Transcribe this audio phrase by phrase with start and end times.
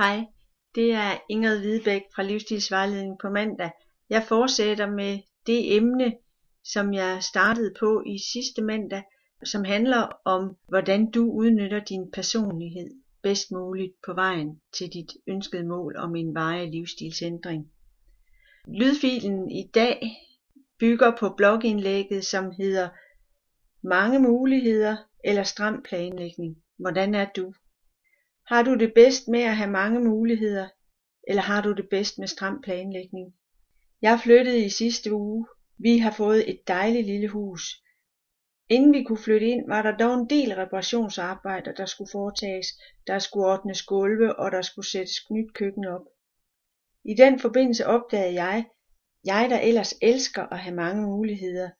[0.00, 0.26] Hej,
[0.74, 3.70] det er Ingrid Hvidebæk fra Livsstilsvejledning på mandag.
[4.10, 6.16] Jeg fortsætter med det emne,
[6.64, 9.02] som jeg startede på i sidste mandag,
[9.44, 12.90] som handler om, hvordan du udnytter din personlighed
[13.22, 17.70] bedst muligt på vejen til dit ønskede mål om en varig livsstilsændring.
[18.68, 20.16] Lydfilen i dag
[20.78, 22.88] bygger på blogindlægget, som hedder
[23.82, 26.56] Mange muligheder eller stram planlægning.
[26.78, 27.52] Hvordan er du?
[28.50, 30.68] Har du det bedst med at have mange muligheder,
[31.28, 33.34] eller har du det bedst med stram planlægning?
[34.02, 35.46] Jeg flyttede i sidste uge.
[35.78, 37.62] Vi har fået et dejligt lille hus.
[38.68, 42.66] Inden vi kunne flytte ind, var der dog en del reparationsarbejder, der skulle foretages.
[43.06, 46.06] Der skulle ordnes gulve, og der skulle sættes nyt køkken op.
[47.04, 48.64] I den forbindelse opdagede jeg,
[49.24, 51.70] jeg der ellers elsker at have mange muligheder,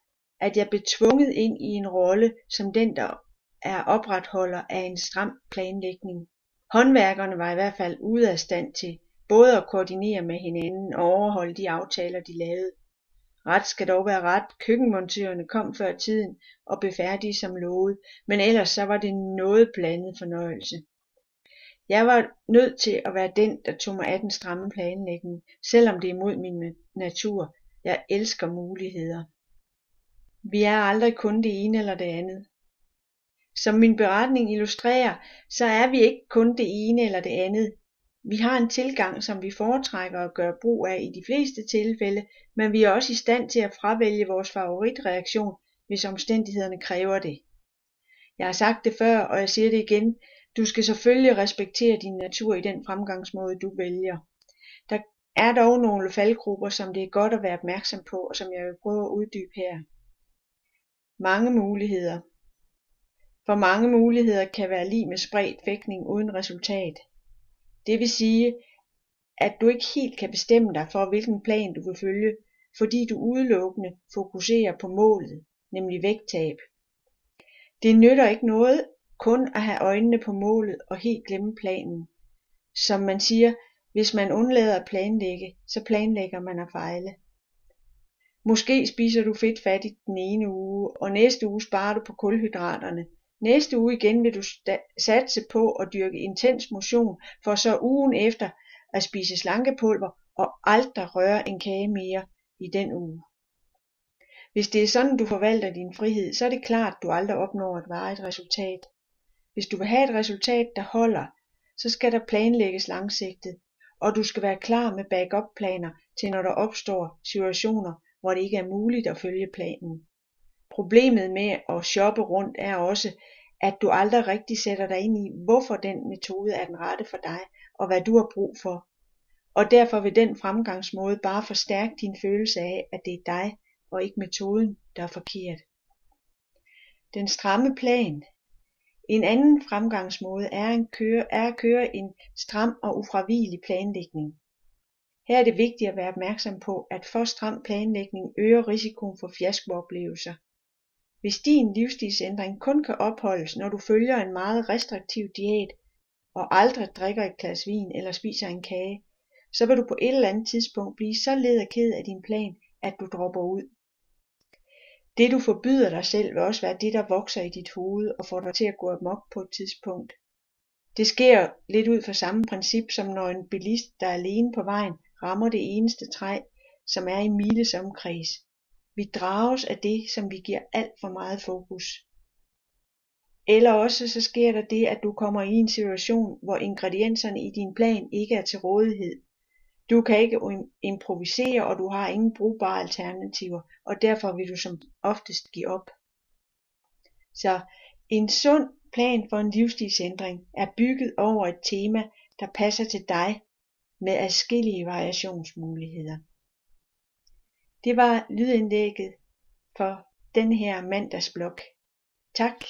[0.40, 3.10] at jeg blev tvunget ind i en rolle som den, der
[3.62, 6.28] er opretholder af en stram planlægning.
[6.72, 11.04] Håndværkerne var i hvert fald ude af stand til både at koordinere med hinanden og
[11.04, 12.70] overholde de aftaler, de lavede.
[13.46, 14.58] Ret skal dog være ret.
[14.66, 16.36] Køkkenmontørerne kom før tiden
[16.66, 20.82] og blev færdige som lovet, men ellers så var det noget blandet fornøjelse.
[21.88, 26.00] Jeg var nødt til at være den, der tog mig af den stramme planlægning, selvom
[26.00, 27.56] det er imod min natur.
[27.84, 29.24] Jeg elsker muligheder.
[30.42, 32.46] Vi er aldrig kun det ene eller det andet.
[33.56, 35.14] Som min beretning illustrerer,
[35.50, 37.74] så er vi ikke kun det ene eller det andet.
[38.24, 42.26] Vi har en tilgang, som vi foretrækker at gøre brug af i de fleste tilfælde,
[42.56, 45.54] men vi er også i stand til at fravælge vores favoritreaktion,
[45.86, 47.38] hvis omstændighederne kræver det.
[48.38, 50.16] Jeg har sagt det før, og jeg siger det igen.
[50.56, 54.16] Du skal selvfølgelig respektere din natur i den fremgangsmåde, du vælger.
[54.90, 54.98] Der
[55.36, 58.64] er dog nogle faldgrupper, som det er godt at være opmærksom på, og som jeg
[58.66, 59.74] vil prøve at uddybe her.
[61.18, 62.20] Mange muligheder.
[63.50, 66.94] For mange muligheder kan være lige med spredt fægtning uden resultat.
[67.86, 68.54] Det vil sige,
[69.38, 72.36] at du ikke helt kan bestemme dig for, hvilken plan du vil følge,
[72.78, 76.56] fordi du udelukkende fokuserer på målet, nemlig vægttab.
[77.82, 82.08] Det nytter ikke noget kun at have øjnene på målet og helt glemme planen.
[82.86, 83.52] Som man siger,
[83.92, 87.14] hvis man undlader at planlægge, så planlægger man at fejle.
[88.44, 93.06] Måske spiser du fedtfattigt den ene uge, og næste uge sparer du på kulhydraterne–
[93.40, 94.42] Næste uge igen vil du
[95.04, 98.50] satse på at dyrke intens motion for så ugen efter
[98.94, 102.26] at spise slankepulver og aldrig røre en kage mere
[102.60, 103.22] i den uge.
[104.52, 107.78] Hvis det er sådan, du forvalter din frihed, så er det klart, du aldrig opnår
[107.78, 108.80] et varigt resultat.
[109.52, 111.26] Hvis du vil have et resultat, der holder,
[111.76, 113.56] så skal der planlægges langsigtet,
[114.00, 115.90] og du skal være klar med backup-planer
[116.20, 120.06] til når der opstår situationer, hvor det ikke er muligt at følge planen.
[120.70, 123.08] Problemet med at shoppe rundt er også,
[123.60, 127.18] at du aldrig rigtig sætter dig ind i, hvorfor den metode er den rette for
[127.24, 127.40] dig,
[127.78, 128.86] og hvad du har brug for.
[129.54, 133.58] Og derfor vil den fremgangsmåde bare forstærke din følelse af, at det er dig
[133.90, 135.60] og ikke metoden, der er forkert.
[137.14, 138.22] Den stramme plan.
[139.08, 144.34] En anden fremgangsmåde er, en køre, er at køre en stram og ufravigelig planlægning.
[145.28, 149.30] Her er det vigtigt at være opmærksom på, at for stram planlægning øger risikoen for
[149.38, 150.34] fiaskooplevelser.
[151.20, 155.68] Hvis din livsstilsændring kun kan opholdes, når du følger en meget restriktiv diæt
[156.34, 159.04] og aldrig drikker et glas vin eller spiser en kage,
[159.52, 162.22] så vil du på et eller andet tidspunkt blive så led og ked af din
[162.22, 163.62] plan, at du dropper ud.
[165.16, 168.26] Det du forbyder dig selv vil også være det, der vokser i dit hoved og
[168.26, 170.12] får dig til at gå amok på et tidspunkt.
[170.96, 174.62] Det sker lidt ud fra samme princip, som når en bilist, der er alene på
[174.62, 176.40] vejen, rammer det eneste træ,
[176.86, 178.28] som er i miles omkreds.
[178.96, 181.84] Vi drages af det, som vi giver alt for meget fokus.
[183.48, 187.50] Eller også så sker der det, at du kommer i en situation, hvor ingredienserne i
[187.54, 189.22] din plan ikke er til rådighed.
[189.90, 190.38] Du kan ikke
[190.82, 195.90] improvisere, og du har ingen brugbare alternativer, og derfor vil du som oftest give op.
[197.34, 197.60] Så
[198.08, 202.02] en sund plan for en livsstilsændring er bygget over et tema,
[202.40, 203.40] der passer til dig
[204.00, 206.18] med adskillige variationsmuligheder.
[207.84, 209.14] Det var lydindlægget
[209.76, 211.60] for den her mandagsblok.
[212.34, 212.64] Tak.